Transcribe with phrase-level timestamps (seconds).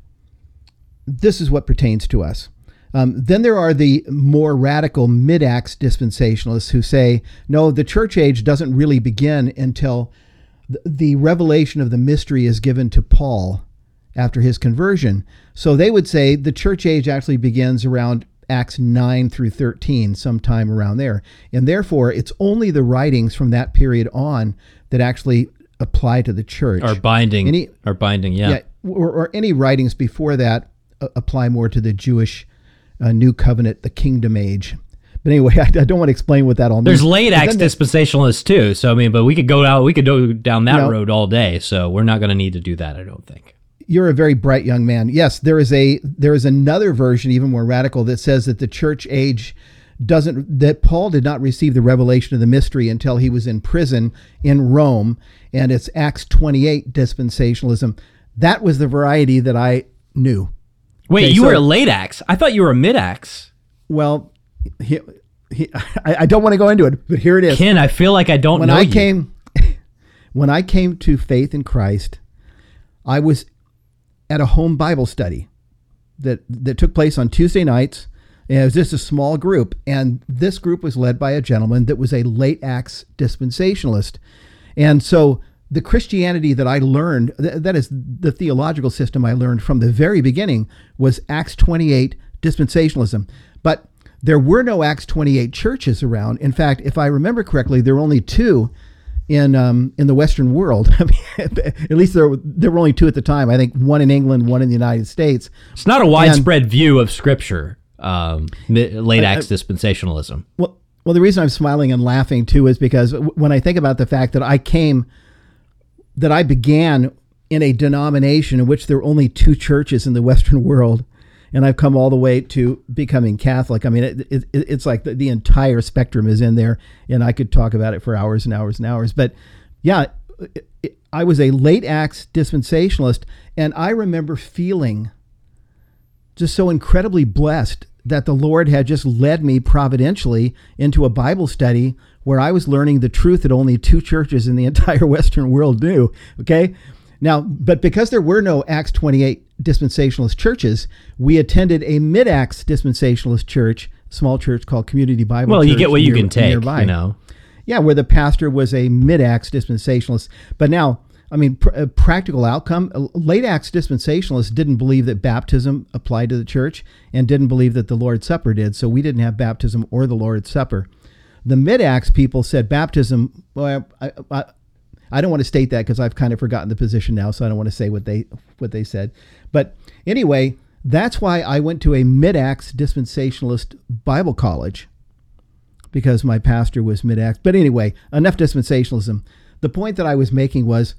[1.05, 2.49] this is what pertains to us.
[2.93, 8.17] Um, then there are the more radical mid Acts dispensationalists who say, no, the church
[8.17, 10.11] age doesn't really begin until
[10.67, 13.61] th- the revelation of the mystery is given to Paul
[14.15, 15.25] after his conversion.
[15.53, 20.71] So they would say the church age actually begins around Acts 9 through 13, sometime
[20.71, 21.21] around there.
[21.51, 24.55] And therefore, it's only the writings from that period on
[24.89, 25.49] that actually
[25.79, 26.81] apply to the church.
[26.83, 27.47] Are binding.
[27.47, 28.49] Any, are binding, yeah.
[28.49, 30.69] yeah or, or any writings before that
[31.01, 32.47] uh, apply more to the Jewish
[33.01, 34.75] uh, New Covenant, the Kingdom Age.
[35.23, 36.85] But anyway, I, I, don't want to explain what that all means.
[36.85, 38.73] There's late Acts dispensationalists too.
[38.73, 41.27] So I mean, but we could go out, we could go down that road all
[41.27, 41.59] day.
[41.59, 42.95] So we're not going to need to do that.
[42.95, 43.55] I don't think.
[43.87, 45.09] You're a very bright young man.
[45.09, 48.67] Yes, there is a there is another version, even more radical, that says that the
[48.67, 49.55] church age
[50.05, 53.61] doesn't that Paul did not receive the revelation of the mystery until he was in
[53.61, 54.13] prison
[54.43, 55.17] in Rome,
[55.53, 57.97] and it's Acts 28 dispensationalism.
[58.35, 60.49] That was the variety that I knew.
[61.09, 62.21] Wait, okay, you so, were a late Acts.
[62.27, 63.51] I thought you were a mid Acts.
[63.87, 64.33] Well,
[64.83, 64.99] he,
[65.51, 65.69] he,
[66.05, 67.57] I, I, don't want to go into it, but here it is.
[67.57, 68.91] Ken, I feel like I don't when know I you.
[68.91, 69.35] came
[70.33, 72.19] when I came to faith in Christ,
[73.05, 73.45] I was
[74.29, 75.47] at a home Bible study
[76.19, 78.07] that that took place on Tuesday nights.
[78.49, 81.83] And it was just a small group, and this group was led by a gentleman
[81.87, 84.19] that was a late Acts dispensationalist,
[84.77, 89.61] and so the Christianity that I learned, th- that is the theological system I learned
[89.61, 93.27] from the very beginning, was Acts 28 dispensationalism.
[93.63, 93.85] But
[94.21, 96.39] there were no Acts 28 churches around.
[96.39, 98.71] In fact, if I remember correctly, there were only two
[99.27, 100.89] in um, in the Western world.
[101.37, 103.49] at least there were, there were only two at the time.
[103.49, 105.49] I think one in England, one in the United States.
[105.73, 107.77] It's not a widespread and, view of Scripture.
[107.99, 110.43] Um, late Acts uh, dispensationalism.
[110.57, 113.97] Well, well, the reason I'm smiling and laughing too is because when I think about
[113.97, 115.05] the fact that I came
[116.15, 117.11] that I began
[117.49, 121.05] in a denomination in which there were only two churches in the Western world.
[121.53, 123.85] And I've come all the way to becoming Catholic.
[123.85, 126.77] I mean, it, it, it's like the, the entire spectrum is in there,
[127.09, 129.13] and I could talk about it for hours and hours and hours.
[129.13, 129.33] But
[129.81, 130.07] yeah,
[130.83, 133.23] it, I was a late Acts dispensationalist,
[133.55, 135.11] and I remember feeling
[136.35, 141.47] just so incredibly blessed that the Lord had just led me providentially into a Bible
[141.47, 145.49] study where I was learning the truth that only two churches in the entire Western
[145.49, 146.11] world knew.
[146.39, 146.75] Okay.
[147.19, 150.87] Now, but because there were no Acts 28 dispensationalist churches,
[151.17, 155.69] we attended a mid Acts dispensationalist church, small church called Community Bible well, Church.
[155.71, 156.81] you get what you near- can take, nearby.
[156.81, 157.15] you know.
[157.65, 160.29] Yeah, where the pastor was a mid Acts dispensationalist.
[160.57, 165.21] But now, I mean, pr- a practical outcome uh, late Acts dispensationalists didn't believe that
[165.21, 168.75] baptism applied to the church and didn't believe that the Lord's Supper did.
[168.75, 170.87] So we didn't have baptism or the Lord's Supper.
[171.45, 173.43] The mid Acts people said baptism.
[173.53, 174.45] Well, I, I,
[175.11, 177.45] I don't want to state that because I've kind of forgotten the position now, so
[177.45, 178.25] I don't want to say what they
[178.57, 179.11] what they said.
[179.51, 184.87] But anyway, that's why I went to a mid Acts dispensationalist Bible college
[185.91, 187.39] because my pastor was mid Acts.
[187.41, 189.23] But anyway, enough dispensationalism.
[189.61, 190.95] The point that I was making was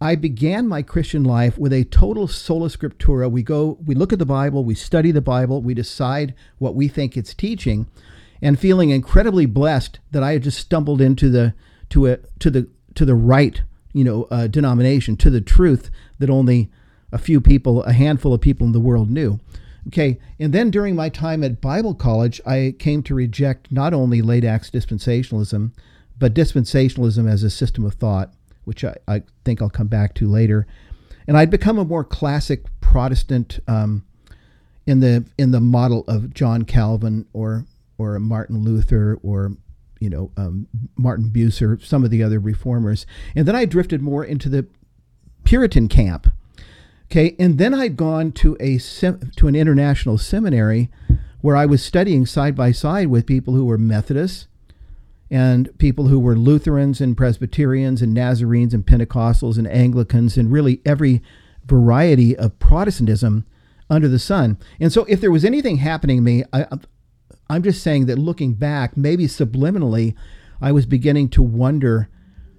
[0.00, 3.30] I began my Christian life with a total sola scriptura.
[3.30, 6.88] We go, we look at the Bible, we study the Bible, we decide what we
[6.88, 7.86] think it's teaching,
[8.40, 11.54] and feeling incredibly blessed that I had just stumbled into the
[11.90, 16.30] to a to the to the right, you know, uh, denomination, to the truth that
[16.30, 16.70] only
[17.12, 19.40] a few people, a handful of people in the world knew.
[19.88, 24.20] Okay, and then during my time at Bible college, I came to reject not only
[24.20, 25.72] late Acts dispensationalism,
[26.18, 28.32] but dispensationalism as a system of thought,
[28.64, 30.66] which I, I think I'll come back to later.
[31.26, 34.04] And I'd become a more classic Protestant um,
[34.86, 37.64] in the in the model of John Calvin or
[37.98, 39.52] or Martin Luther or
[40.00, 40.66] you know um,
[40.96, 44.66] Martin Bucer, some of the other reformers, and then I drifted more into the
[45.44, 46.28] Puritan camp.
[47.10, 50.90] Okay, and then I'd gone to a sem- to an international seminary
[51.40, 54.46] where I was studying side by side with people who were Methodists
[55.30, 60.80] and people who were Lutherans and Presbyterians and Nazarenes and Pentecostals and Anglicans and really
[60.84, 61.22] every
[61.64, 63.46] variety of Protestantism
[63.88, 64.58] under the sun.
[64.80, 66.66] And so if there was anything happening to me, I,
[67.50, 70.14] I'm just saying that looking back, maybe subliminally,
[70.60, 72.08] I was beginning to wonder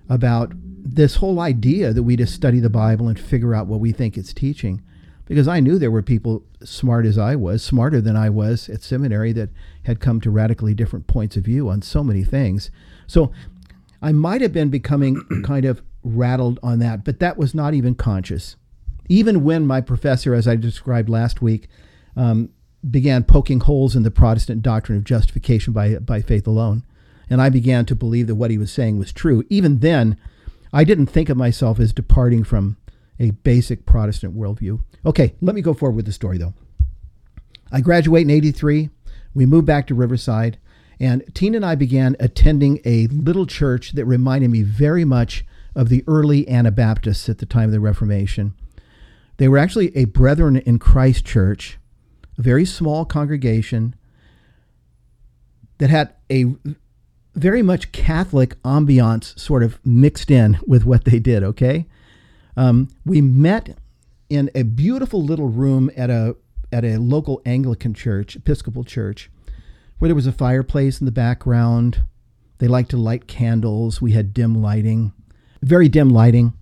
[0.09, 3.93] about this whole idea that we just study the Bible and figure out what we
[3.93, 4.81] think it's teaching.
[5.25, 8.83] Because I knew there were people smart as I was, smarter than I was at
[8.83, 9.49] seminary, that
[9.83, 12.69] had come to radically different points of view on so many things.
[13.07, 13.31] So
[14.01, 17.95] I might have been becoming kind of rattled on that, but that was not even
[17.95, 18.57] conscious.
[19.07, 21.69] Even when my professor, as I described last week,
[22.17, 22.49] um,
[22.89, 26.83] began poking holes in the Protestant doctrine of justification by, by faith alone,
[27.29, 30.17] and I began to believe that what he was saying was true, even then,
[30.73, 32.77] I didn't think of myself as departing from
[33.19, 34.81] a basic Protestant worldview.
[35.05, 36.53] Okay, let me go forward with the story though.
[37.71, 38.89] I graduate in 83.
[39.33, 40.57] We moved back to Riverside,
[40.99, 45.45] and Tina and I began attending a little church that reminded me very much
[45.75, 48.53] of the early Anabaptists at the time of the Reformation.
[49.37, 51.79] They were actually a Brethren in Christ church,
[52.41, 53.95] very small congregation
[55.77, 56.45] that had a
[57.35, 61.87] very much Catholic ambiance sort of mixed in with what they did, okay?
[62.57, 63.77] Um, we met
[64.29, 66.35] in a beautiful little room at a
[66.73, 69.29] at a local Anglican church, Episcopal church,
[69.99, 72.01] where there was a fireplace in the background.
[72.59, 74.01] They liked to light candles.
[74.01, 75.11] We had dim lighting,
[75.61, 76.53] very dim lighting.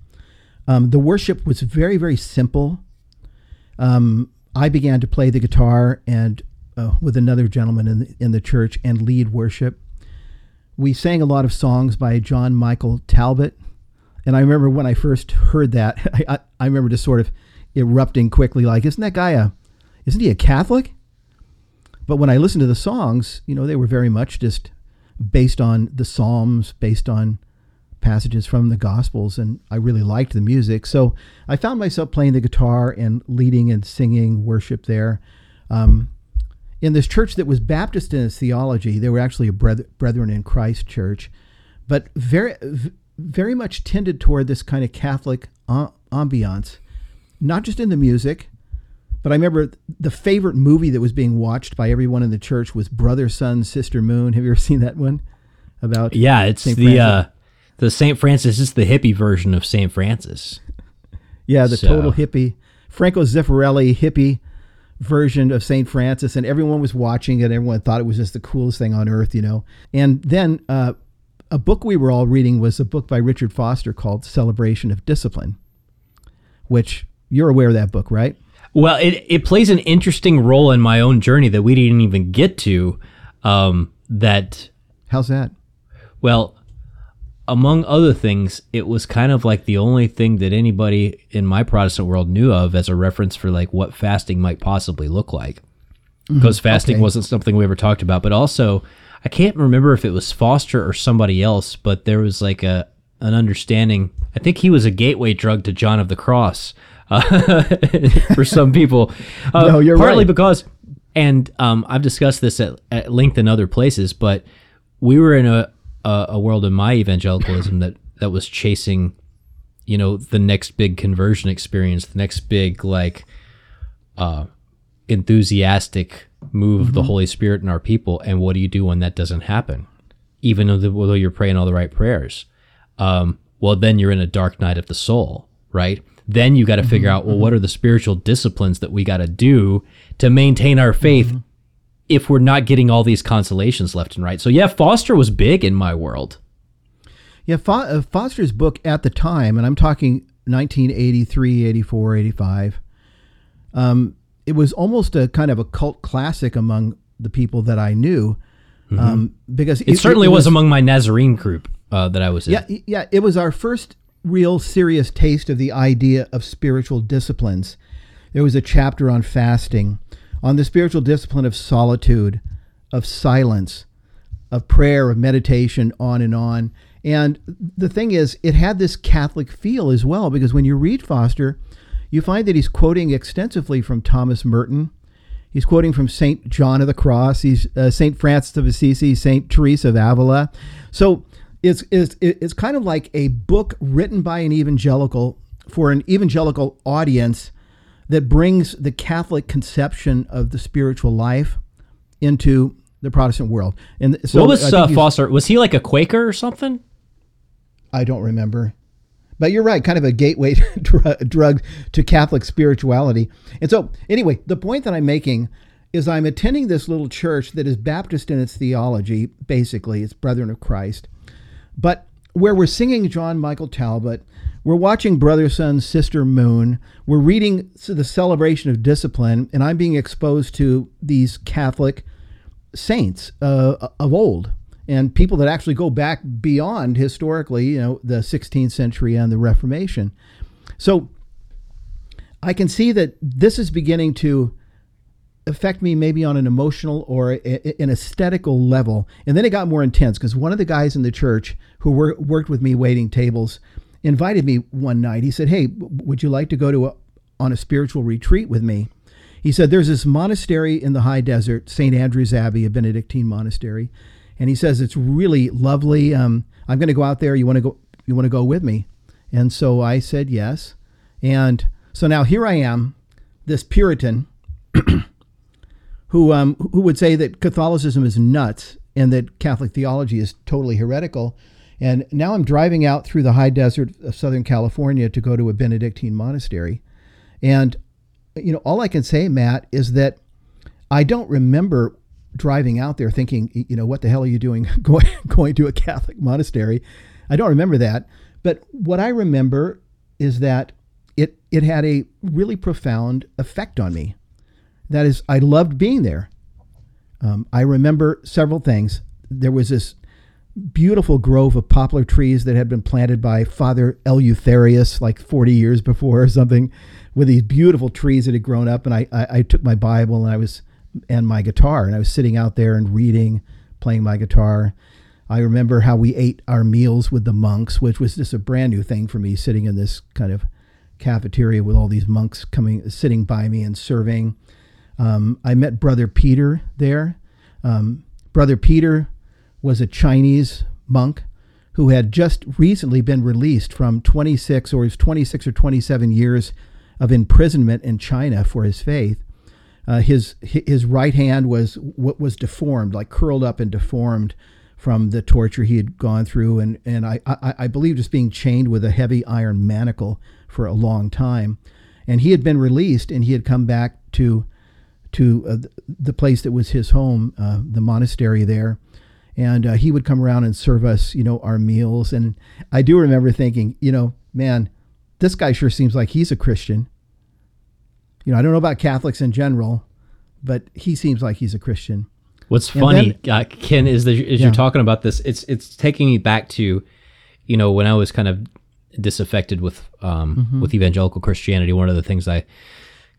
[0.68, 2.80] Um, the worship was very, very simple.
[3.78, 6.42] Um, I began to play the guitar and
[6.76, 9.80] uh, with another gentleman in the, in the church and lead worship.
[10.78, 13.60] We sang a lot of songs by John Michael Talbot.
[14.26, 17.32] And I remember when I first heard that, I, I, I remember just sort of
[17.76, 19.52] erupting quickly, like, isn't that guy a,
[20.06, 20.94] isn't he a Catholic?
[22.08, 24.72] But when I listened to the songs, you know, they were very much just
[25.20, 27.40] based on the Psalms, based on
[28.02, 30.86] passages from the Gospels, and I really liked the music.
[30.86, 31.16] So
[31.48, 35.22] I found myself playing the guitar and leading and singing worship there.
[35.70, 36.10] Um,
[36.82, 40.44] in this church that was Baptist in its theology, they were actually a Brethren in
[40.44, 41.30] Christ church,
[41.88, 42.56] but very,
[43.18, 46.78] very much tended toward this kind of Catholic ambiance,
[47.42, 48.50] not just in the music,
[49.22, 52.74] but I remember the favorite movie that was being watched by everyone in the church
[52.74, 54.34] was Brother Sun Sister Moon.
[54.34, 55.22] Have you ever seen that one?
[55.82, 57.24] About yeah, it's the uh,
[57.80, 60.60] the Saint Francis is the hippie version of Saint Francis.
[61.48, 62.56] yeah, the so- total hippie
[62.90, 64.40] Franco Zeffirelli hippie
[65.00, 67.46] version of Saint Francis, and everyone was watching it.
[67.46, 69.64] Everyone thought it was just the coolest thing on earth, you know.
[69.94, 70.94] And then uh,
[71.52, 75.06] a book we were all reading was a book by Richard Foster called Celebration of
[75.06, 75.58] Discipline,
[76.68, 78.36] which you're aware of that book, right?
[78.74, 82.32] Well, it, it plays an interesting role in my own journey that we didn't even
[82.32, 83.00] get to.
[83.44, 84.70] Um, that,
[85.08, 85.52] How's that?
[86.22, 86.56] well,
[87.50, 91.64] among other things, it was kind of like the only thing that anybody in my
[91.64, 95.62] Protestant world knew of as a reference for like what fasting might possibly look like.
[96.28, 97.02] Because fasting Okay.
[97.02, 98.84] wasn't something we ever talked about, but also
[99.26, 102.88] I can't remember if it was Foster or somebody else, but there was like a
[103.20, 104.12] an understanding.
[104.36, 106.74] I think he was a gateway drug to John of the Cross
[107.10, 107.64] uh,
[108.36, 109.12] for some people.
[109.54, 110.28] Uh, No, you're partly right.
[110.28, 110.64] because,
[111.16, 114.46] and um, I've discussed this at, at length in other places, but
[115.02, 115.72] we were in a,
[116.06, 119.16] a a world in my evangelicalism that that was chasing,
[119.86, 123.26] you know, the next big conversion experience, the next big like,
[124.18, 124.46] uh,
[125.08, 128.20] enthusiastic move of the Holy Spirit in our people.
[128.22, 129.88] And what do you do when that doesn't happen?
[130.42, 132.46] Even though, you're praying all the right prayers,
[132.98, 136.02] um, well, then you're in a dark night of the soul, right?
[136.28, 139.18] Then you got to figure out, well, what are the spiritual disciplines that we got
[139.18, 139.84] to do
[140.20, 141.36] to maintain our faith
[142.10, 144.42] if we're not getting all these consolations left and right?
[144.42, 146.40] So, yeah, Foster was big in my world.
[147.46, 152.80] Yeah, Fo- uh, Foster's book at the time, and I'm talking 1983, 84, 85.
[153.74, 157.94] Um, it was almost a kind of a cult classic among the people that I
[157.94, 158.38] knew,
[158.98, 162.54] um, because It, certainly was, among my Nazarene group uh, that I was in.
[162.54, 167.78] Yeah, yeah, it was our first real serious taste of the idea of spiritual disciplines.
[168.34, 170.00] There was a chapter on fasting,
[170.42, 172.42] on the spiritual discipline of solitude,
[172.94, 173.86] of silence,
[174.52, 176.72] of prayer, of meditation, on and on.
[177.04, 177.40] And
[177.78, 181.60] the thing is, it had this Catholic feel as well, because when you read Foster,
[182.10, 184.90] you find that he's quoting extensively from Thomas Merton.
[185.52, 187.42] He's quoting from Saint John of the Cross.
[187.42, 190.52] He's uh, Saint Francis of Assisi, Saint Teresa of Avila.
[190.92, 191.26] So
[191.62, 196.80] it's, it's it's kind of like a book written by an evangelical for an evangelical
[196.86, 197.52] audience
[198.10, 201.58] that brings the Catholic conception of the spiritual life
[202.20, 203.76] into the Protestant world.
[204.00, 205.30] And so what was uh, Foster?
[205.30, 206.84] Was he like a Quaker or something?
[207.94, 208.74] I don't remember.
[209.40, 211.64] But you're right, kind of a gateway dr- drug
[211.94, 213.30] to Catholic spirituality.
[213.62, 215.48] And so, anyway, the point that I'm making
[215.94, 220.50] is I'm attending this little church that is Baptist in its theology, basically, it's Brethren
[220.50, 221.08] of Christ.
[221.78, 224.24] But where we're singing John Michael Talbot,
[224.70, 226.78] we're watching Brother Sun, Sister Moon,
[227.08, 232.06] we're reading the celebration of discipline, and I'm being exposed to these Catholic
[232.76, 234.52] saints uh, of old
[234.88, 239.40] and people that actually go back beyond historically, you know, the 16th century and the
[239.40, 240.12] Reformation.
[240.78, 241.10] So
[242.44, 244.56] I can see that this is beginning to
[245.48, 249.08] affect me maybe on an emotional or an aesthetical level.
[249.26, 251.90] And then it got more intense because one of the guys in the church who
[251.90, 253.60] wor- worked with me waiting tables
[254.04, 255.24] invited me one night.
[255.24, 256.96] He said, "Hey, would you like to go to a,
[257.40, 258.88] on a spiritual retreat with me?"
[259.42, 261.96] He said, "There's this monastery in the high desert, St.
[261.96, 263.90] Andrew's Abbey, a Benedictine monastery."
[264.40, 266.16] and he says it's really lovely.
[266.16, 267.36] Um, I'm going to go out there.
[267.36, 267.78] You want to go?
[268.06, 268.88] You want to go with me?
[269.32, 270.76] And so I said yes.
[271.22, 272.96] And so now here I am,
[273.46, 274.26] this Puritan,
[276.08, 280.78] who um, who would say that Catholicism is nuts and that Catholic theology is totally
[280.78, 281.38] heretical.
[281.82, 285.50] And now I'm driving out through the high desert of Southern California to go to
[285.50, 286.82] a Benedictine monastery.
[287.42, 287.78] And
[288.36, 290.18] you know, all I can say, Matt, is that
[290.92, 291.98] I don't remember
[292.36, 295.68] driving out there thinking, you know, what the hell are you doing going going to
[295.68, 296.82] a Catholic monastery?
[297.30, 298.08] I don't remember that.
[298.44, 299.82] But what I remember
[300.18, 300.72] is that
[301.18, 304.16] it it had a really profound effect on me.
[304.90, 306.30] That is, I loved being there.
[307.22, 309.02] Um, I remember several things.
[309.30, 309.96] There was this
[310.74, 315.82] beautiful grove of poplar trees that had been planted by Father Eleutherius like 40 years
[315.82, 316.72] before or something,
[317.16, 318.86] with these beautiful trees that had grown up.
[318.86, 320.62] And I, I, I took my Bible and I was
[321.08, 323.42] and my guitar, and I was sitting out there and reading,
[323.80, 324.74] playing my guitar.
[325.30, 328.74] I remember how we ate our meals with the monks, which was just a brand
[328.74, 330.46] new thing for me, sitting in this kind of
[330.98, 334.36] cafeteria with all these monks coming, sitting by me and serving.
[334.98, 337.20] Um, I met Brother Peter there.
[337.64, 339.08] Um, Brother Peter
[339.62, 341.24] was a Chinese monk
[341.74, 346.54] who had just recently been released from 26 or his 26 or 27 years
[347.00, 349.24] of imprisonment in China for his faith.
[349.88, 354.36] Uh, his his right hand was what was deformed, like curled up and deformed
[354.78, 358.30] from the torture he had gone through, and and I, I I believe just being
[358.30, 361.58] chained with a heavy iron manacle for a long time,
[362.06, 364.46] and he had been released, and he had come back to
[365.14, 368.78] to uh, the place that was his home, uh, the monastery there,
[369.40, 372.36] and uh, he would come around and serve us, you know, our meals, and
[372.72, 374.70] I do remember thinking, you know, man,
[375.20, 376.88] this guy sure seems like he's a Christian.
[378.26, 379.84] You know, I don't know about Catholics in general,
[380.44, 382.06] but he seems like he's a Christian.
[382.50, 384.48] What's And funny, uh, Ken, is that as Yeah.
[384.48, 386.84] you're talking about this, it's it's taking me back to,
[387.46, 388.46] you know, when I was kind of
[389.00, 390.62] disaffected with um, Mm-hmm.
[390.62, 391.74] with evangelical Christianity.
[391.74, 392.46] One of the things I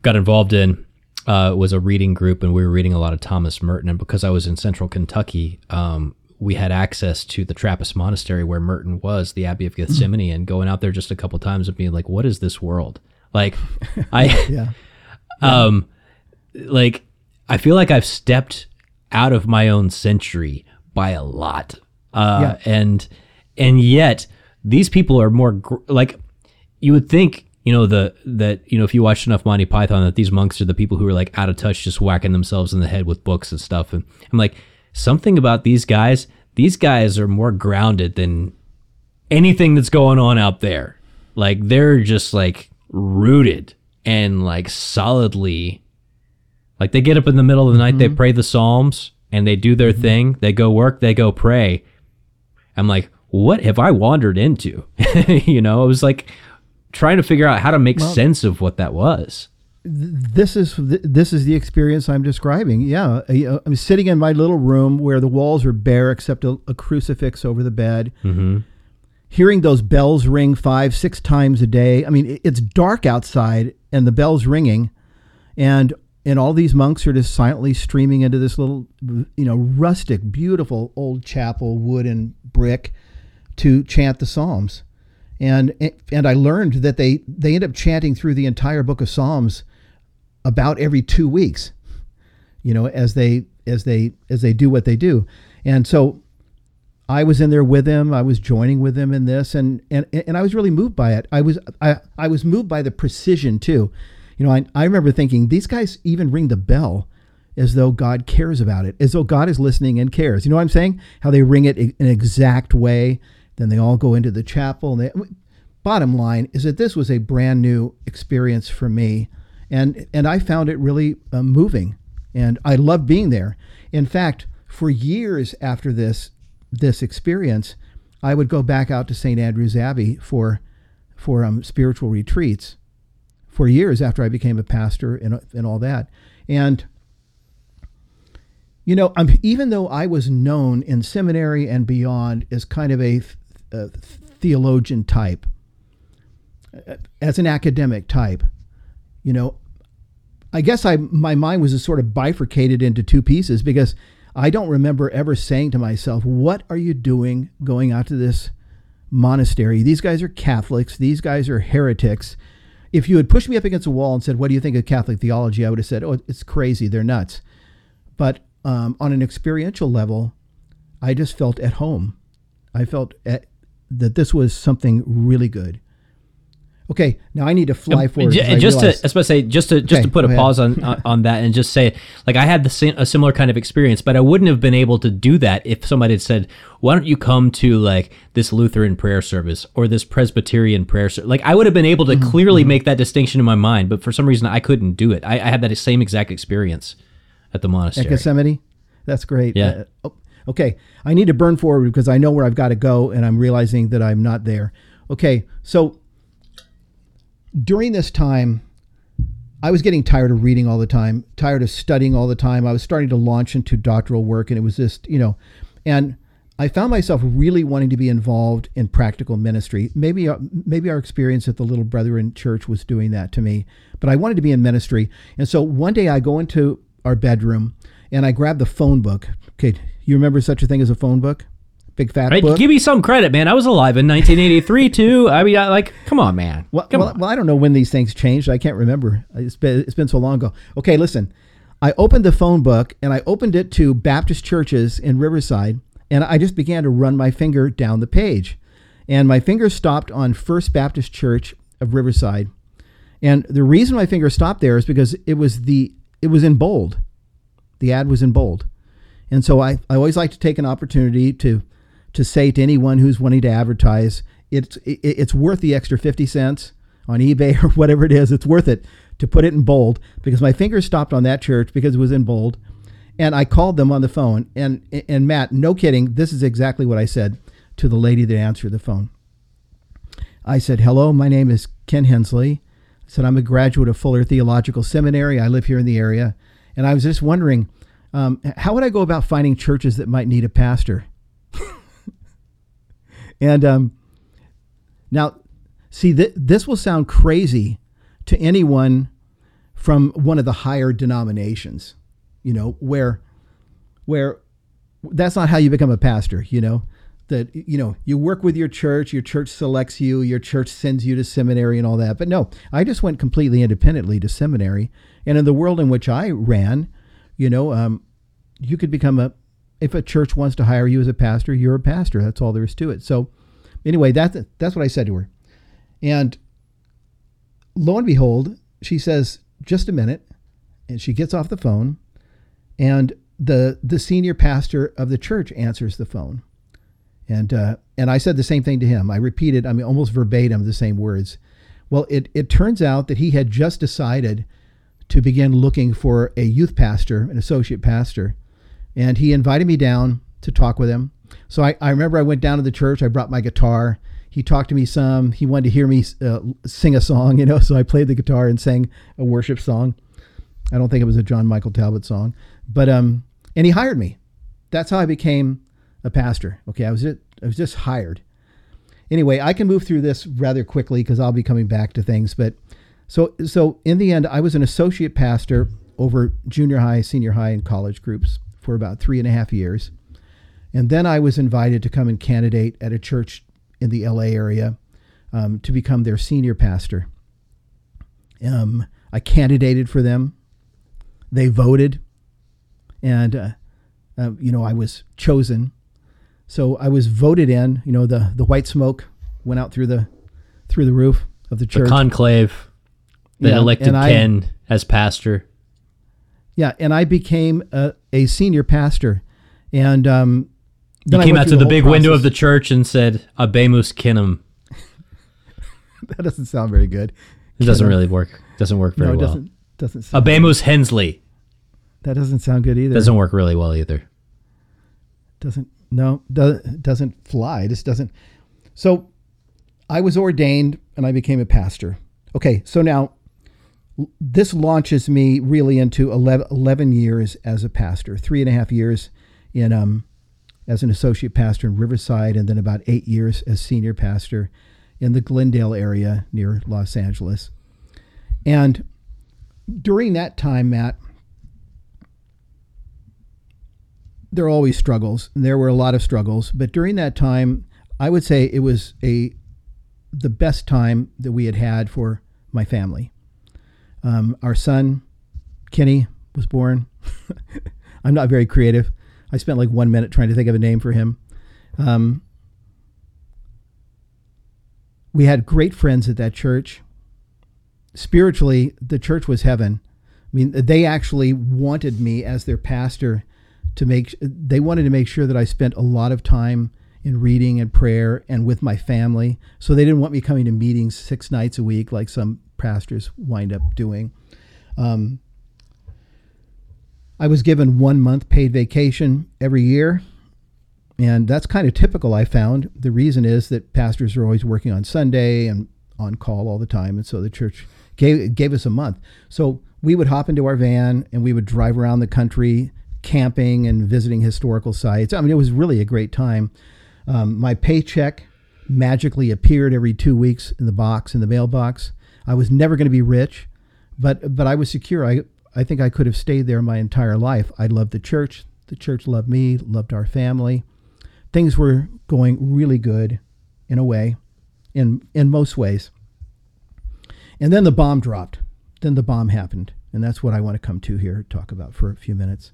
[0.03, 0.85] got involved in
[1.31, 3.89] uh, was a reading group, and we were reading a lot of Thomas Merton.
[3.89, 8.43] And because I was in Central Kentucky, um, we had access to the Trappist monastery
[8.43, 11.69] where Merton was, the Abbey of Gethsemani, and going out there just a couple times
[11.69, 12.99] and being like, "What is this world?"
[13.33, 13.55] Like,
[14.13, 14.71] I Yeah.
[15.41, 15.89] um
[16.55, 17.03] like
[17.49, 18.67] i feel like i've stepped
[19.13, 21.79] out of my own century by a lot
[22.13, 23.09] uh and
[23.57, 24.27] and yet
[24.65, 26.19] these people are more gr- like
[26.81, 30.05] you would think you know the that you know if you watched enough monty python
[30.05, 32.73] that these monks are the people who are like out of touch just whacking themselves
[32.73, 34.55] in the head with books and stuff and i'm like
[34.93, 38.53] something about these guys these guys are more grounded than
[39.31, 40.97] anything that's going on out there.
[41.35, 45.83] Like they're just like rooted and like solidly
[46.81, 48.17] like they get up in the middle of the night, they mm-hmm.
[48.17, 50.03] pray the Psalms and they do their mm-hmm.
[50.03, 50.37] thing.
[50.41, 51.85] They go work, they go pray.
[52.77, 54.85] I'm like, what have I wandered into?
[55.29, 56.31] you know, it was like
[56.93, 59.49] trying to figure out how to make sense of what that was.
[59.83, 62.83] this is this is the experience I'm describing.
[62.83, 66.59] Yeah, uh, I'm sitting in my little room where the walls are bare except a,
[66.69, 68.13] a crucifix over the bed.
[68.23, 68.59] Mm-hmm.
[69.29, 72.05] Hearing those bells ring five, six times a day.
[72.05, 74.91] I mean, it's dark outside and the bells ringing,
[75.57, 75.95] and
[76.27, 80.93] and all these monks are just silently streaming into this little, you know, rustic, beautiful
[80.95, 82.93] old chapel, wood and brick,
[83.57, 84.83] to chant the psalms
[85.41, 85.75] and
[86.13, 89.65] and I learned that they they end up chanting through the entire book of Psalms
[90.45, 91.73] about every two weeks,
[92.63, 95.27] you know, as they as they as they do what they do,
[95.65, 96.23] and so
[97.09, 98.15] I was in there with them.
[98.15, 101.15] I was joining with them in this, and and and I was really moved by
[101.15, 101.27] it.
[101.33, 103.91] I was I I was moved by the precision too.
[104.37, 107.09] You know, I I remember thinking these guys even ring the bell
[107.57, 110.45] as though God cares about it, as though God is listening and cares.
[110.45, 111.01] You know what I'm saying?
[111.21, 113.21] How they ring it in an exact way.
[113.61, 114.93] Then they all go into the chapel.
[114.93, 115.11] And they,
[115.83, 119.29] bottom line is that this was a brand new experience for me,
[119.71, 121.97] and and I found it really uh, moving,
[122.35, 123.57] and I loved being there.
[123.93, 126.31] In fact, for years after this
[126.73, 127.75] this experience,
[128.23, 129.39] I would go back out to St.
[129.39, 130.61] Andrew's Abbey for
[131.17, 132.77] for um, spiritual retreats
[133.49, 136.09] for years after I became a pastor and and all that,
[136.49, 136.85] and
[138.85, 143.01] you know, um, even though I was known in seminary and beyond as kind of
[143.01, 143.21] a,
[143.73, 145.47] a theologian type,
[146.75, 148.43] uh, as an academic type,
[149.23, 149.57] you know,
[150.53, 153.95] I guess I my mind was sort of bifurcated into two pieces because
[154.35, 158.51] I don't remember ever saying to myself, "What are you doing going out to this
[159.11, 159.83] monastery?
[159.83, 160.97] These guys are Catholics.
[160.97, 162.37] These guys are heretics."
[162.93, 164.77] If you had pushed me up against a wall and said, "What do you think
[164.77, 166.89] of Catholic theology?" I would have said, "Oh, it's crazy.
[166.89, 167.41] They're nuts."
[168.17, 170.35] But um, on an experiential level,
[171.01, 172.17] I just felt at home.
[172.75, 173.47] I felt at,
[173.91, 175.81] that this was something really good.
[176.91, 178.33] Okay, now I need to fly forward.
[178.33, 180.09] J- 'cause I just to, I was about to say, just to just Okay, to
[180.09, 180.39] put a ahead.
[180.39, 181.95] pause on, on that and just say,
[182.27, 184.75] like, I had the same, a similar kind of experience, but I wouldn't have been
[184.75, 186.49] able to do that if somebody had said,
[186.81, 191.29] "Why don't you come to like this Lutheran prayer service or this Presbyterian prayer service?"
[191.29, 193.89] Like, I would have been able to Mm-hmm, clearly make that distinction in my mind,
[193.89, 195.23] but for some reason, I couldn't do it.
[195.25, 196.97] I, I had that same exact experience
[197.55, 198.13] at the monastery at.
[198.15, 198.59] Gethsemani.
[199.07, 199.57] That's great.
[199.57, 199.85] Yeah.
[200.03, 200.13] Uh, oh,
[200.49, 203.25] okay, I need to burn forward because I know where I've got to go, and
[203.25, 204.73] I'm realizing that I'm not there.
[205.11, 205.99] Okay, so
[207.65, 208.63] during this time,
[209.63, 212.67] I was getting tired of reading all the time, tired of studying all the time.
[212.67, 215.37] I was starting to launch into doctoral work, and it was just, you know,
[215.85, 216.17] and
[216.61, 219.91] I found myself really wanting to be involved in practical ministry.
[219.95, 223.65] Maybe, uh, maybe our experience at the Little Brethren Church was doing that to me,
[223.99, 225.09] but I wanted to be in ministry.
[225.39, 227.75] And so one day I go into our bedroom
[228.13, 229.31] and I grab the phone book.
[229.63, 231.45] Okay, you remember such a thing as a phone book?
[231.97, 232.43] Big fat Right?
[232.43, 232.57] book.
[232.57, 233.47] Give me some credit, man.
[233.47, 235.29] I was alive in 1983 too.
[235.29, 236.67] I mean, I, like, come on, man.
[236.73, 237.19] Well, come well, on.
[237.19, 238.49] well, I don't know when these things changed.
[238.49, 239.27] I can't remember.
[239.35, 240.55] It's been, it's been so long ago.
[240.79, 241.31] Okay, listen.
[241.83, 246.25] I opened the phone book and I opened it to Baptist churches in Riverside, and
[246.25, 248.59] I just began to run my finger down the page.
[249.09, 252.49] And my finger stopped on First Baptist Church of Riverside.
[253.21, 255.93] And the reason my finger stopped there is because it was the
[256.23, 256.99] it was in bold.
[257.81, 258.65] The ad was in bold.
[259.31, 261.63] And so I, I always like to take an opportunity to
[262.13, 266.27] to say to anyone who's wanting to advertise, it's it, it's worth the extra 50
[266.27, 266.73] cents
[267.09, 268.33] on eBay or whatever it is.
[268.33, 268.85] It's worth it
[269.19, 272.13] to put it in bold because my finger stopped on that church because it was
[272.13, 272.59] in bold.
[273.19, 274.51] And I called them on the phone.
[274.57, 277.39] And and Matt, no kidding, this is exactly what I said
[277.77, 279.11] to the lady that answered the phone.
[280.45, 282.63] I said, "Hello, my name is Ken Hensley.
[283.11, 285.41] I said, I'm a graduate of Fuller Theological Seminary.
[285.41, 286.37] I live here in the area.
[286.77, 287.69] And I was just wondering,
[288.13, 291.05] um, how would I go about finding churches that might need a pastor?
[293.41, 293.97] and um,
[295.11, 295.37] now,
[295.91, 297.79] see, th- this will sound crazy
[298.27, 299.09] to anyone
[299.75, 301.95] from one of the higher denominations,
[302.43, 303.23] you know, where,
[304.05, 304.41] where
[305.03, 306.83] that's not how you become a pastor, you know
[307.31, 311.07] that you know you work with your church your church selects you your church sends
[311.07, 314.91] you to seminary and all that but no i just went completely independently to seminary
[315.25, 316.93] and in the world in which i ran
[317.41, 318.03] you know um,
[318.59, 319.33] you could become a
[319.81, 322.23] if a church wants to hire you as a pastor you're a pastor.
[322.23, 323.03] That's all there is to it.
[323.03, 323.31] So
[323.85, 325.31] anyway that's that's what i said to her.
[326.03, 326.37] And
[327.75, 330.27] lo and behold she says just a minute.
[330.87, 331.99] And she gets off the phone
[332.79, 336.43] and the the senior pastor of the church answers the phone.
[337.27, 339.11] And uh, and I said the same thing to him.
[339.11, 341.39] I repeated, I mean, almost verbatim the same words.
[341.89, 344.45] Well, it it turns out that he had just decided
[345.11, 348.37] to begin looking for a youth pastor, an associate pastor,
[348.97, 351.13] and he invited me down to talk with him.
[351.49, 353.03] So I, I remember I went down to the church.
[353.03, 353.99] I brought my guitar.
[354.31, 355.33] He talked to me some.
[355.33, 357.59] He wanted to hear me uh, sing a song, you know.
[357.59, 359.95] So I played the guitar and sang a worship song.
[360.73, 362.35] I don't think it was a John Michael Talbot song,
[362.69, 363.25] but um,
[363.57, 364.19] and he hired me.
[364.71, 365.61] That's how I became
[366.05, 366.61] a pastor.
[366.69, 368.23] Okay, I was I was just hired.
[369.11, 372.35] Anyway, I can move through this rather quickly because I'll be coming back to things.
[372.35, 372.55] But
[373.11, 375.69] so so in the end, I was an associate pastor
[375.99, 379.91] over junior high, senior high, and college groups for about three and a half years,
[380.73, 383.45] and then I was invited to come and candidate at a church
[383.81, 384.33] in the L.A.
[384.33, 384.79] area
[385.33, 387.09] um, to become their senior pastor.
[388.47, 390.37] Um, I candidated for them.
[391.33, 392.01] They voted,
[393.03, 393.49] and uh,
[394.17, 395.73] uh, you know I was chosen
[396.51, 397.81] so I was voted in.
[397.85, 399.09] You know, the the white smoke
[399.45, 400.09] went out through the
[400.69, 401.85] through the roof of the church.
[401.85, 402.70] The conclave
[403.41, 405.47] that yeah, elected Ken I, as pastor.
[406.57, 409.23] Yeah, and I became a, a senior pastor,
[409.73, 410.51] and um,
[411.05, 411.93] you came out to the, the big process.
[411.93, 414.41] window of the church and said, "Habemus Kinum."
[416.09, 417.13] that doesn't sound very good.
[417.59, 418.43] It doesn't really work.
[418.59, 419.27] Doesn't work very no, it well.
[419.27, 420.03] Doesn't doesn't.
[420.03, 421.23] Sound Habemus Hensley.
[422.03, 422.95] That doesn't sound good either.
[422.95, 424.09] Doesn't work really well either.
[425.41, 427.67] Doesn't no, doesn't fly.
[427.67, 428.13] This doesn't.
[428.75, 429.09] So
[429.89, 431.99] I was ordained and I became a pastor.
[432.35, 433.13] Okay, so now
[434.21, 438.71] this launches me really into 11, 11 years as a pastor, three and a half
[438.71, 439.11] years
[439.53, 440.05] in um,
[440.67, 444.51] as an associate pastor in Riverside, and then about eight years as senior pastor
[445.01, 447.51] in the Glendale area near Los Angeles.
[448.47, 448.85] And
[449.83, 450.97] during that time, Matt,
[454.33, 455.31] there are always struggles.
[455.35, 457.67] And there were a lot of struggles, but during that time,
[457.99, 459.35] I would say it was a
[460.13, 463.13] the best time that we had had for my family.
[464.03, 465.03] Um, our son,
[465.71, 466.87] Kenny, was born.
[468.05, 468.91] I'm not very creative.
[469.33, 471.19] I spent like one minute trying to think of a name for him.
[471.79, 472.23] Um,
[475.13, 476.83] we had great friends at that church.
[477.95, 479.81] Spiritually, the church was heaven.
[480.33, 483.25] I mean, they actually wanted me as their pastor
[483.77, 486.71] to make they wanted to make sure that I spent a lot of time
[487.03, 489.39] in reading and prayer and with my family.
[489.59, 493.11] So they didn't want me coming to meetings six nights a week like some pastors
[493.17, 494.13] wind up doing.
[494.79, 495.19] Um,
[497.19, 500.03] I was given one month paid vacation every year.
[500.99, 502.71] And that's kind of typical, I found.
[502.75, 505.67] The reason is that pastors are always working on Sunday and
[505.99, 506.97] on call all the time.
[506.97, 508.99] And so the church gave, gave us a month.
[509.29, 512.71] So we would hop into our van and we would drive around the country
[513.03, 515.15] camping and visiting historical sites.
[515.15, 516.51] I mean, it was really a great time.
[517.07, 518.25] Um, my paycheck
[518.69, 521.93] magically appeared every two weeks in the box in the mailbox.
[522.27, 523.49] I was never going to be rich,
[523.99, 525.05] but but I was secure.
[525.07, 525.23] I
[525.55, 527.51] I think I could have stayed there my entire life.
[527.59, 528.45] I loved the church.
[528.69, 529.59] The church loved me.
[529.59, 530.65] Loved our family.
[531.33, 533.21] Things were going really good,
[533.69, 534.17] in a way,
[534.75, 535.91] in in most ways.
[537.41, 538.41] And then the bomb dropped.
[538.81, 541.75] Then the bomb happened, and that's what I want to come to here talk about
[541.75, 542.53] for a few minutes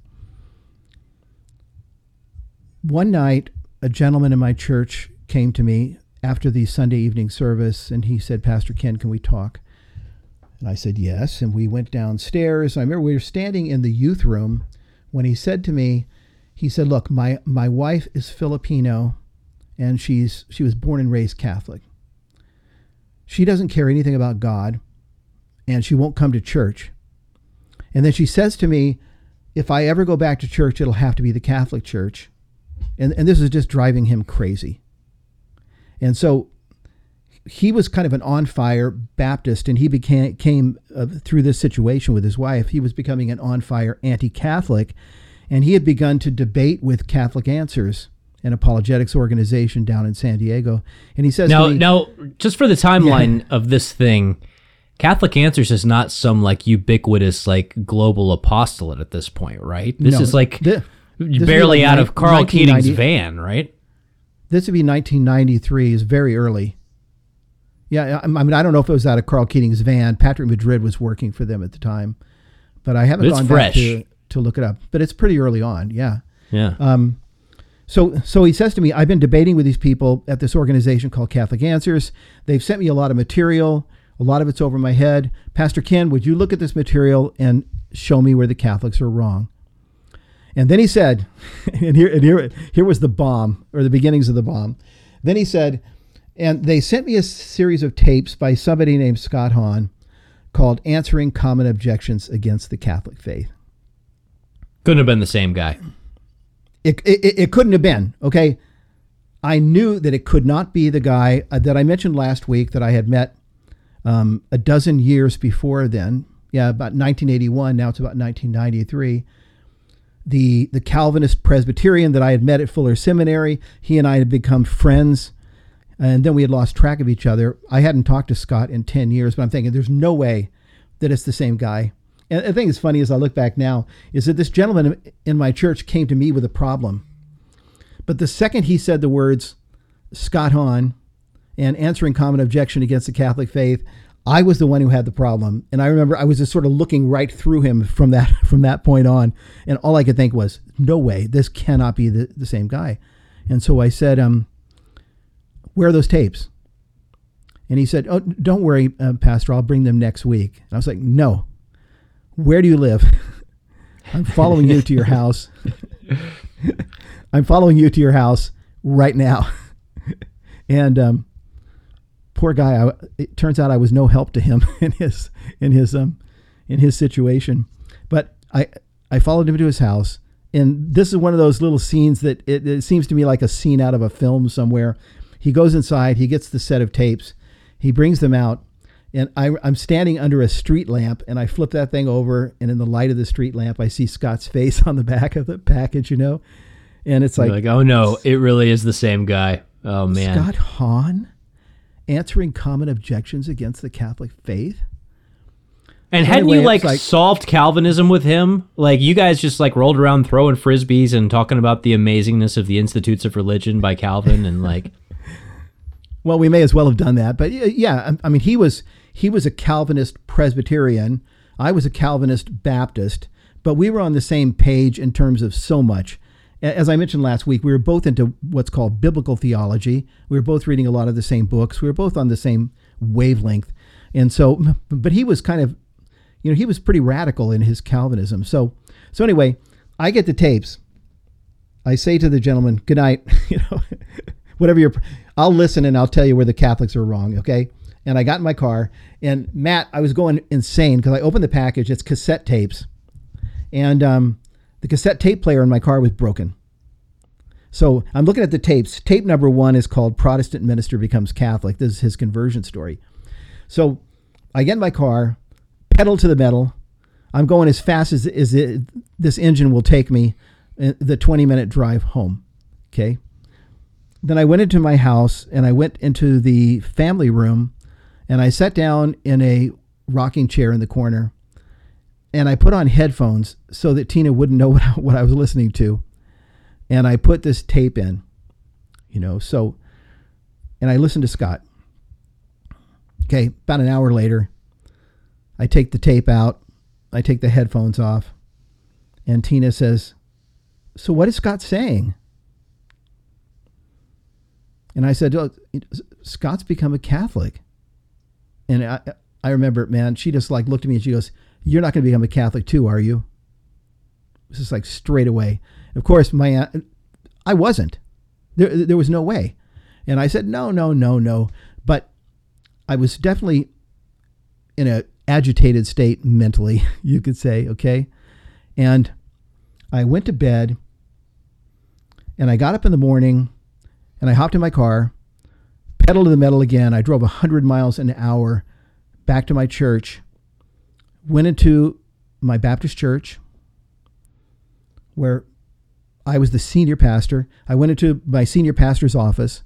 [2.90, 3.50] one night,
[3.82, 8.18] a gentleman in my church came to me after the Sunday evening service and he
[8.18, 9.60] said, Pastor Ken, can we talk?
[10.58, 11.40] And I said, Yes.
[11.40, 12.76] And we went downstairs.
[12.76, 14.64] I remember we were standing in the youth room
[15.12, 16.06] when he said to me,
[16.52, 19.16] he said, Look, my, my wife is Filipino
[19.78, 21.82] and she's she was born and raised Catholic.
[23.24, 24.80] She doesn't care anything about God
[25.68, 26.90] and she won't come to church.
[27.94, 28.98] And then she says to me,
[29.54, 32.30] if I ever go back to church, it'll have to be the Catholic Church
[32.98, 34.80] and, and this is just driving him crazy.
[36.00, 36.48] And so
[37.46, 41.58] he was kind of an on fire Baptist, and he became came uh, through this
[41.58, 42.70] situation with his wife.
[42.70, 44.94] He was becoming an on fire anti Catholic,
[45.48, 48.08] and he had begun to debate with Catholic Answers,
[48.42, 50.82] an apologetics organization down in San Diego.
[51.16, 54.38] And he says, Now, me, now, just for the timeline of this thing,
[54.98, 59.96] Catholic Answers is not some like ubiquitous like global apostolate at this point, right?
[59.98, 60.82] This No, is like thi-
[61.18, 63.72] would be barely like out of Karl Keating's van, right?
[64.48, 66.76] This would be 1993, is very early.
[67.88, 70.16] Yeah, I mean, I don't know if it was out of Karl Keating's van.
[70.16, 72.16] Patrick Madrid was working for them at the time,
[72.84, 73.74] but I haven't It's gone fresh.
[73.74, 74.76] back to, to look it up.
[74.90, 76.18] But it's pretty early on, yeah.
[76.50, 76.74] Yeah.
[76.80, 77.20] Um,
[77.86, 81.10] so, so he says to me, I've been debating with these people at this organization
[81.10, 82.10] called Catholic Answers.
[82.46, 83.88] They've sent me a lot of material.
[84.18, 85.30] A lot of it's over my head.
[85.54, 89.10] Pastor Ken, would you look at this material and show me where the Catholics are
[89.10, 89.48] wrong?
[90.56, 91.26] And then he said,
[91.72, 94.76] and here, and here, here was the bomb or the beginnings of the bomb.
[95.22, 95.82] Then he said,
[96.36, 99.90] and they sent me a series of tapes by somebody named Scott Hahn
[100.52, 103.52] called Answering Common Objections Against the Catholic Faith.
[104.84, 105.78] Couldn't have been the same guy.
[106.84, 108.14] It, it, it couldn't have been.
[108.22, 108.58] Okay.
[109.42, 112.70] I knew that it could not be the guy uh, that I mentioned last week
[112.72, 113.36] that I had met
[114.04, 116.24] um, a dozen years before then.
[116.52, 117.76] Yeah, about 1981.
[117.76, 119.24] Now it's about 1993.
[120.26, 123.60] The the Calvinist Presbyterian that I had met at Fuller Seminary.
[123.80, 125.32] He and I had become friends,
[125.98, 127.56] and then we had lost track of each other.
[127.70, 130.50] I hadn't talked to Scott in 10 years, but I'm thinking there's no way
[130.98, 131.92] that it's the same guy.
[132.28, 135.36] And the thing that's funny as I look back now is that this gentleman in
[135.36, 137.06] my church came to me with a problem.
[138.04, 139.54] But the second he said the words
[140.12, 140.94] Scott Hahn
[141.58, 143.84] and answering common objection against the Catholic faith,
[144.26, 145.66] I was the one who had the problem.
[145.70, 148.62] And I remember I was just sort of looking right through him from that from
[148.62, 149.32] that point on.
[149.66, 152.98] And all I could think was, no way, this cannot be the, the same guy.
[153.48, 154.46] And so I said, um,
[155.74, 156.48] where are those tapes?
[157.68, 160.56] And he said, oh, don't worry, uh, Pastor, I'll bring them next week.
[160.56, 161.46] And I was like, no,
[162.36, 163.04] where do you live?
[164.14, 165.48] I'm following you to your house.
[167.32, 168.52] I'm following you to your house
[168.84, 169.50] right now.
[170.68, 171.26] and um,
[172.36, 175.72] poor guy, I, it turns out I was no help to him in his in
[175.72, 176.18] his um
[176.68, 177.66] in his situation.
[178.08, 178.68] But I
[179.10, 180.20] I followed him to his house,
[180.54, 183.42] and this is one of those little scenes that it, it seems to me like
[183.42, 184.96] a scene out of a film somewhere.
[185.38, 187.34] He goes inside, he gets the set of tapes,
[187.78, 188.64] he brings them out,
[189.12, 192.70] and I, I'm standing under a street lamp, and I flip that thing over, and
[192.70, 195.46] in the light of the street lamp, I see Scott's face on the back of
[195.46, 196.40] the package, you know,
[197.04, 199.62] and it's like, like, oh no, it really is the same guy.
[199.84, 200.42] Oh man.
[200.42, 201.32] Scott Hahn
[202.08, 204.80] answering common objections against the Catholic faith.
[206.12, 208.68] And hadn't Anyway, you like, like- solved Calvinism with him?
[208.76, 212.66] Like you guys just like rolled around throwing frisbees and talking about the amazingness of
[212.68, 214.92] the Institutes of Religion by Calvin and like
[216.24, 218.56] Well, we may as well have done that, but y- yeah, I- I mean, he
[218.56, 221.22] was he was a Calvinist Presbyterian.
[221.58, 223.28] I was a Calvinist Baptist,
[223.62, 226.20] but we were on the same page in terms of so much.
[226.66, 230.06] As I mentioned last week, we were both into what's called biblical theology.
[230.28, 231.80] We were both reading a lot of the same books.
[231.80, 233.72] We were both on the same wavelength,
[234.14, 235.76] and so, but he was kind of,
[236.42, 238.42] you know, he was pretty radical in his Calvinism.
[238.44, 238.72] So,
[239.12, 239.56] so anyway,
[239.98, 240.78] I get the tapes.
[241.84, 243.80] I say to the gentleman, "Good night." you know,
[244.58, 244.94] whatever you're.
[245.36, 247.38] I'll listen and I'll tell you where the Catholics are wrong.
[247.38, 247.68] Okay.
[248.06, 251.42] And I got in my car, and Matt, I was going insane because I opened
[251.42, 251.90] the package.
[251.90, 252.86] It's cassette tapes,
[253.72, 254.38] and um,
[254.80, 256.54] the cassette tape player in my car was broken.
[257.70, 259.00] So I'm looking at the tapes.
[259.00, 262.98] Tape number one is called "Protestant Minister Becomes Catholic." This is his conversion story.
[263.68, 264.00] So
[264.54, 265.36] I get in my car,
[265.90, 266.74] pedal to the metal.
[267.34, 268.82] I'm going as fast as, as it,
[269.18, 270.34] this engine will take me,
[270.80, 272.44] uh, the 20 minute drive home.
[272.92, 273.18] Okay.
[274.22, 277.74] Then I went into my house and I went into the family room
[278.28, 279.70] and I sat down in a
[280.08, 281.32] rocking chair in the corner
[282.36, 285.32] and I put on headphones so that Tina wouldn't know what I, what I was
[285.32, 286.02] listening to.
[286.90, 288.22] And I put this tape in,
[289.08, 289.76] you know, so,
[290.80, 291.62] and I listened to Scott.
[293.24, 293.46] Okay.
[293.46, 294.50] About an hour later,
[295.58, 296.62] I take the tape out,
[297.12, 298.34] I take the headphones off,
[299.26, 300.14] and Tina says,
[300.96, 302.14] So what is Scott saying?
[304.94, 305.50] And I said, oh,
[306.22, 307.60] Scott's become a Catholic.
[308.66, 309.00] And I,
[309.44, 311.32] I remember, man, she just like looked at me and she goes,
[311.68, 313.24] You're not going to become a Catholic too, are you?
[314.44, 315.60] It was just like straight away.
[315.96, 316.86] Of course, my aunt,
[317.44, 317.98] I wasn't.
[318.54, 319.56] There, there was no way.
[320.06, 321.50] And I said, No, no, no, no.
[321.84, 322.08] But
[322.88, 323.68] I was definitely
[324.76, 328.06] in a agitated state mentally, you could say, okay?
[328.76, 329.10] And
[329.92, 330.76] I went to bed
[332.38, 333.48] and I got up in the morning
[334.20, 335.12] and I hopped in my car,
[335.98, 336.94] pedal to the metal again.
[336.94, 338.64] I drove 100 miles an hour
[339.24, 340.20] back to my church,
[341.28, 341.98] went into
[342.40, 343.38] my Baptist church
[345.14, 345.44] where
[346.26, 347.48] I was the senior pastor.
[347.68, 349.62] I went into my senior pastor's office.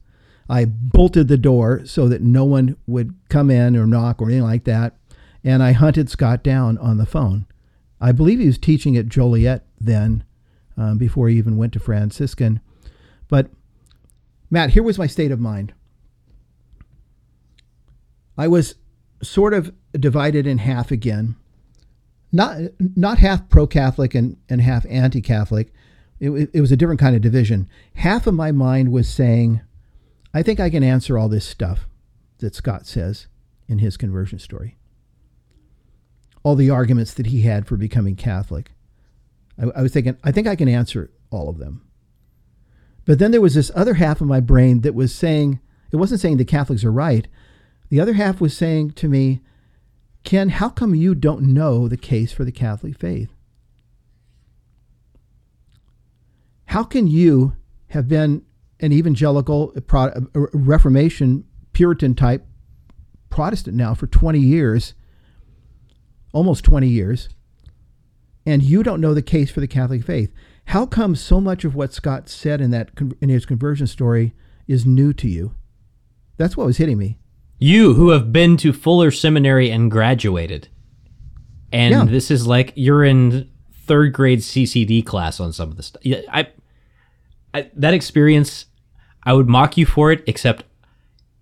[0.49, 4.45] I bolted the door so that no one would come in or knock or anything
[4.45, 4.97] like that.
[5.43, 7.47] And I hunted Scott down on the phone.
[8.01, 10.25] I believe he was teaching at Joliet then,
[10.77, 12.61] um, before he even went to Franciscan.
[13.29, 13.51] But
[14.51, 15.73] Matt, here was my state of mind.
[18.37, 18.75] I was
[19.23, 21.37] sort of divided in half again.
[22.33, 25.73] Not not half pro Catholic and, and half anti Catholic.
[26.21, 27.69] It, it was a different kind of division.
[27.95, 29.63] Half of my mind was saying,
[30.35, 31.89] I think I can answer all this stuff
[32.39, 33.27] that Scott says
[33.69, 34.77] in his conversion story.
[36.43, 38.73] All the arguments that he had for becoming Catholic.
[39.59, 41.87] I, I was thinking, I think I can answer all of them.
[43.07, 45.59] But then there was this other half of my brain that was saying,
[45.91, 47.27] it wasn't saying the Catholics are right.
[47.89, 49.41] The other half was saying to me,
[50.25, 53.31] Ken, how come you don't know the case for the Catholic faith?
[56.67, 57.57] How can you
[57.89, 58.43] have been
[58.79, 59.75] an evangelical,
[60.35, 62.47] Reformation, Puritan type
[63.29, 64.95] Protestant now for 20 years,
[66.33, 67.29] almost 20 years,
[68.47, 70.33] and you don't know the case for the Catholic faith?
[70.67, 72.91] How come so much of what Scott said in that
[73.21, 74.35] in his conversion story
[74.69, 75.55] is new to you?
[76.37, 77.20] That's what was hitting me.
[77.61, 80.69] You who have been to Fuller Seminary and graduated.
[81.71, 82.05] And yeah.
[82.05, 83.49] this is like you're in
[83.87, 86.03] third grade CCD class on some of the stuff.
[86.33, 86.49] I
[87.53, 88.67] I, that experience,
[89.25, 90.65] I would mock you for it, except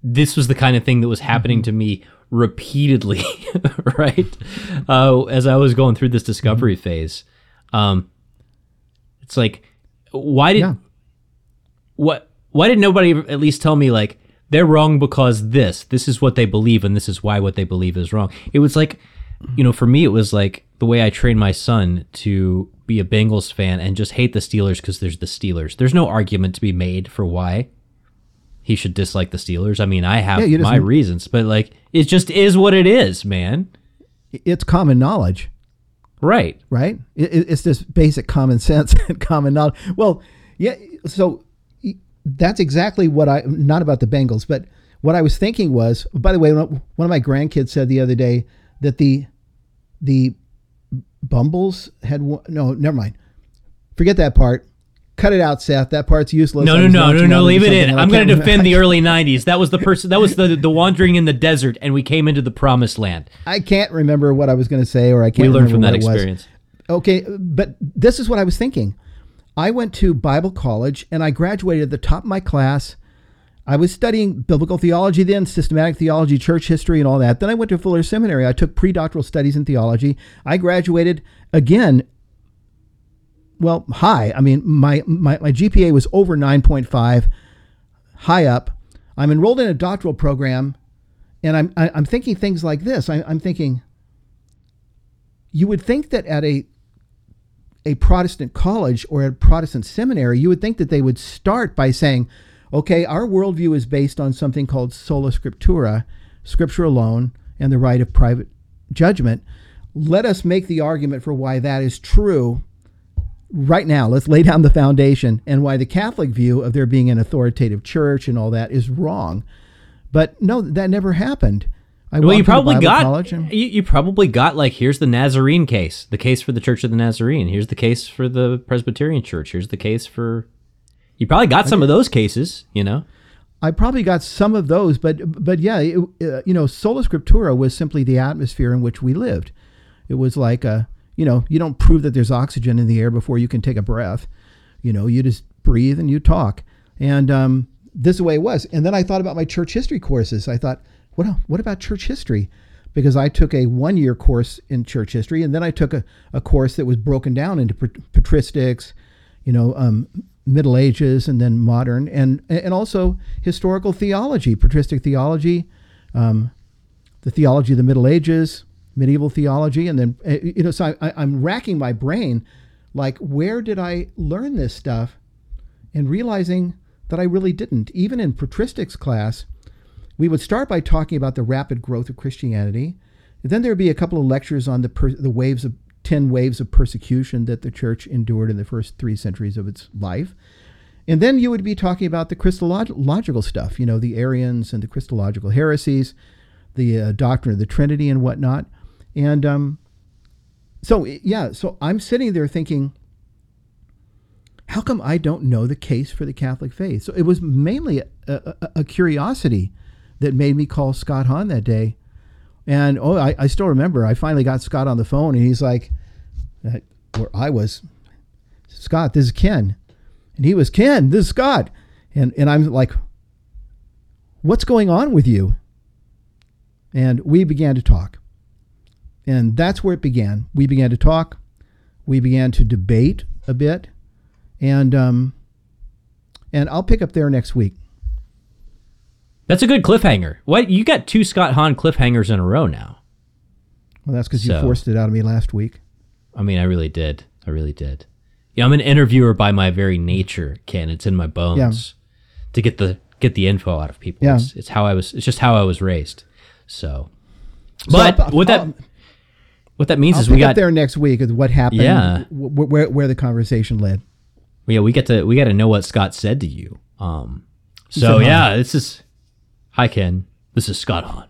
[0.02, 3.22] this was the kind of thing that was happening to me repeatedly,
[3.98, 4.36] right?
[4.88, 6.82] Uh, as I was going through this discovery mm-hmm.
[6.82, 7.24] phase,
[7.72, 8.10] um,
[9.22, 9.62] it's like,
[10.10, 10.74] why did yeah.
[11.96, 12.30] what?
[12.50, 14.18] Why did nobody at least tell me like
[14.50, 17.64] they're wrong because this, this is what they believe, and this is why what they
[17.64, 18.32] believe is wrong?
[18.52, 18.98] It was like,
[19.56, 22.98] you know, for me, it was like the way I trained my son to be
[22.98, 25.76] a Bengals fan and just hate the Steelers because there's the Steelers.
[25.76, 27.68] There's no argument to be made for why
[28.62, 29.80] he should dislike the Steelers.
[29.80, 33.24] I mean, I have yeah, my reasons, but like it just is what it is,
[33.24, 33.70] man.
[34.32, 35.50] It's common knowledge.
[36.20, 36.60] Right.
[36.68, 36.98] Right?
[37.14, 39.74] It, it's just basic common sense and common knowledge.
[39.96, 40.22] Well,
[40.56, 40.74] yeah,
[41.06, 41.44] so
[42.36, 44.64] that's exactly what I not about the Bengals, but
[45.00, 48.14] what I was thinking was, by the way, won of my grandkids said the other
[48.14, 48.46] day
[48.80, 49.26] that the
[50.00, 50.34] the
[51.22, 52.42] Bumbles had one.
[52.48, 53.16] No, never mind.
[53.96, 54.66] Forget that part.
[55.16, 55.90] Cut it out, Seth.
[55.90, 56.64] That part's useless.
[56.64, 57.42] No, no, no, no, no.
[57.42, 57.98] Leave it in.
[57.98, 59.44] I'm going to defend the early '90s.
[59.44, 60.10] That was the person.
[60.10, 63.28] That was the the wandering in the desert, and we came into the promised land.
[63.46, 65.48] I can't remember what I was going to say, or I can't.
[65.48, 66.46] We learned from that experience.
[66.88, 68.94] Okay, but this is what I was thinking.
[69.58, 72.96] I went to Bible college, and I graduated at the top of my class
[73.68, 77.38] I was studying biblical theology then, systematic theology, church history, and all that.
[77.38, 78.46] Then I went to Fuller Seminary.
[78.46, 80.16] I took pre doctoral studies in theology.
[80.46, 82.04] I graduated again,
[83.60, 84.32] well, high.
[84.34, 87.28] I mean, my, my, my GPA was over 9.5,
[88.16, 88.70] high up.
[89.18, 90.74] I'm enrolled in a doctoral program,
[91.42, 93.10] and I'm, I, am thinking things like this.
[93.10, 93.82] I'm thinking,
[95.52, 96.64] you would think that at a
[97.84, 101.90] a Protestant college or a Protestant seminary, you would think that they would start by
[101.90, 102.28] saying,
[102.72, 106.04] okay, our worldview is based on something called sola scriptura,
[106.44, 108.48] scripture alone, and the right of private
[108.92, 109.42] judgment.
[109.94, 112.62] Let us make the argument for why that is true
[113.52, 114.06] right now.
[114.08, 117.82] Let's lay down the foundation and why the Catholic view of there being an authoritative
[117.82, 119.44] church and all that is wrong.
[120.12, 121.68] But no, that never happened.
[122.10, 126.06] I well, you probably got and, you, you probably got like here's the Nazarene case,
[126.10, 127.48] the case for the Church of the Nazarene.
[127.48, 129.52] Here's the case for the Presbyterian Church.
[129.52, 130.48] Here's the case for
[131.18, 133.04] you probably got some of those cases, you know.
[133.60, 137.56] I probably got some of those, but but yeah, it, uh, you know, sola scriptura
[137.56, 139.50] was simply the atmosphere in which we lived.
[140.08, 143.10] It was like a, you know, you don't prove that there's oxygen in the air
[143.10, 144.28] before you can take a breath.
[144.80, 146.62] You know, you just breathe and you talk,
[147.00, 148.64] and um, this is the way it was.
[148.66, 150.46] And then I thought about my church history courses.
[150.46, 150.80] I thought,
[151.18, 152.48] what what about church history?
[152.94, 156.04] Because I took a one year course in church history, and then I took a,
[156.32, 158.92] a course that was broken down into patristics,
[159.42, 160.06] you know, um,
[160.46, 165.68] Middle Ages and then modern, and and also historical theology, patristic theology,
[166.14, 166.52] um,
[167.22, 168.64] the theology of the Middle Ages,
[168.94, 170.70] medieval theology, and then eh, you know.
[170.70, 172.46] So I, I'm racking my brain,
[172.94, 175.16] like where did I learn this stuff,
[175.92, 176.74] and realizing
[177.08, 177.90] that I really didn't.
[177.90, 179.46] Even in patristics class,
[180.18, 182.96] we would start by talking about the rapid growth of Christianity.
[183.42, 186.28] then there would be a couple of lectures on the per, the waves of 10
[186.28, 190.34] waves of persecution that the church endured in the first three centuries of its life.
[191.06, 194.82] And then you would be talking about the Christological stuff, you know, the Arians and
[194.82, 196.14] the Christological heresies,
[196.74, 198.66] the uh, doctrine of the Trinity and whatnot.
[199.14, 199.78] And um,
[200.82, 202.92] so, yeah, so I'm sitting there thinking,
[204.66, 207.04] how come I don't know the case for the Catholic faith?
[207.04, 209.72] So it was mainly a, a, a curiosity
[210.20, 211.96] that made me call Scott Hahn that day.
[212.66, 215.62] And oh, I, I, still remember, I finally got Scott on the phone and he's
[215.62, 215.90] like,
[216.66, 216.80] uh,
[217.16, 217.82] where I was,
[218.68, 219.76] Scott, this is Ken.
[220.36, 221.70] And he was, Ken, this is Scott.
[222.14, 222.92] And, and I'm like,
[224.42, 225.56] what's going on with you?
[226.92, 228.18] And we began to talk.
[229.26, 230.46] And that's where it began.
[230.54, 231.38] We began to talk.
[232.04, 233.88] We began to debate a bit
[234.60, 235.34] and um,
[236.52, 237.74] and I'll pick up there next week.
[239.48, 240.36] That's a good cliffhanger.
[240.44, 243.00] What you got two Scott Hahn cliffhangers in a row now?
[244.06, 245.80] Well, that's because so, you forced it out of me last week.
[246.34, 247.24] I mean, I really did.
[247.46, 248.06] I really did.
[248.54, 250.88] Yeah, I'm an interviewer by my very nature, Ken.
[250.88, 252.52] It's in my bones yeah.
[252.52, 254.24] to get the get the info out of people.
[254.24, 254.36] Yeah.
[254.36, 255.12] It's, it's, how I was.
[255.14, 256.24] It's just how I was raised.
[256.66, 257.10] So,
[257.90, 258.68] but I'll, what that
[259.76, 261.20] what that means I'll is we got there next week.
[261.20, 261.82] Is what happened?
[261.82, 264.02] Yeah, where where the conversation led
[264.68, 266.78] yeah, we get to we got to know what Scott said to you.
[267.00, 267.44] Um,
[267.88, 269.02] so yeah, this is
[269.78, 270.26] hi Ken.
[270.54, 271.28] This is Scott Hahn.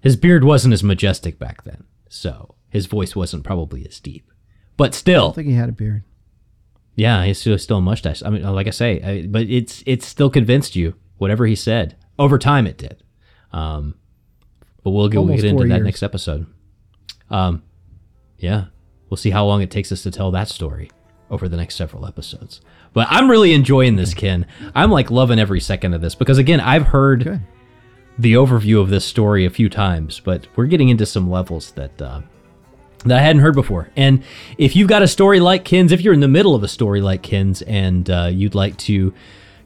[0.00, 4.30] His beard wasn't as majestic back then, so his voice wasn't probably as deep.
[4.76, 6.04] But still, I don't think he had a beard.
[6.96, 8.22] Yeah, he's still, still a mustache.
[8.22, 10.94] I mean, like I say, I, but it's it's still convinced you.
[11.16, 13.02] Whatever he said over time, it did.
[13.52, 13.94] Um,
[14.82, 15.84] but we'll get, we'll get into that years.
[15.84, 16.46] next episode.
[17.30, 17.62] Um,
[18.38, 18.66] yeah,
[19.08, 20.90] we'll see how long it takes us to tell that story
[21.30, 22.60] over the next several episodes.
[22.92, 24.46] But I'm really enjoying this, Ken.
[24.74, 27.40] I'm like loving every second of this because again, I've heard okay.
[28.18, 32.02] the overview of this story a few times, but we're getting into some levels that
[32.02, 32.22] uh,
[33.04, 33.88] that I hadn't heard before.
[33.96, 34.22] And
[34.58, 37.00] if you've got a story like Ken's, if you're in the middle of a story
[37.00, 39.14] like Ken's, and uh, you'd like to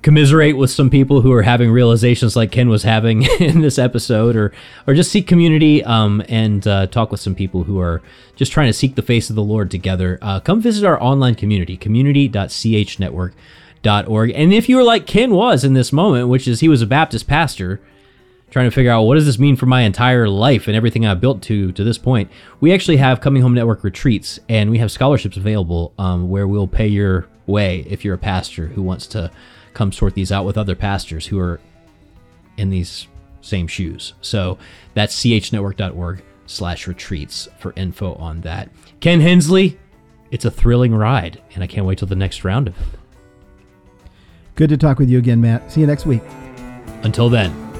[0.04, 4.36] commiserate with some people who are having realizations like Ken was having in this episode,
[4.36, 4.52] or
[4.86, 8.00] or just seek community um, and uh, talk with some people who are
[8.36, 10.18] just trying to seek the face of the Lord together.
[10.22, 14.30] Uh, come visit our online community, community.chnetwork.org.
[14.30, 16.86] And if you were like Ken was in this moment, which is he was a
[16.86, 17.80] Baptist pastor
[18.50, 21.20] trying to figure out what does this mean for my entire life and everything I've
[21.20, 22.30] built to to this point.
[22.60, 26.68] We actually have Coming Home Network retreats, and we have scholarships available um, where we'll
[26.68, 29.30] pay your way if you're a pastor who wants to
[29.74, 31.60] come sort these out with other pastors who are
[32.56, 33.06] in these
[33.40, 34.14] same shoes.
[34.20, 34.58] So
[34.94, 38.70] that's chnetwork.org slash retreats for info on that.
[39.00, 39.78] Ken Hensley,
[40.30, 43.00] it's a thrilling ride, and I can't wait till the next round of it.
[44.54, 45.70] Good to talk with you again, Matt.
[45.72, 46.22] See you next week.
[47.02, 47.73] Until then.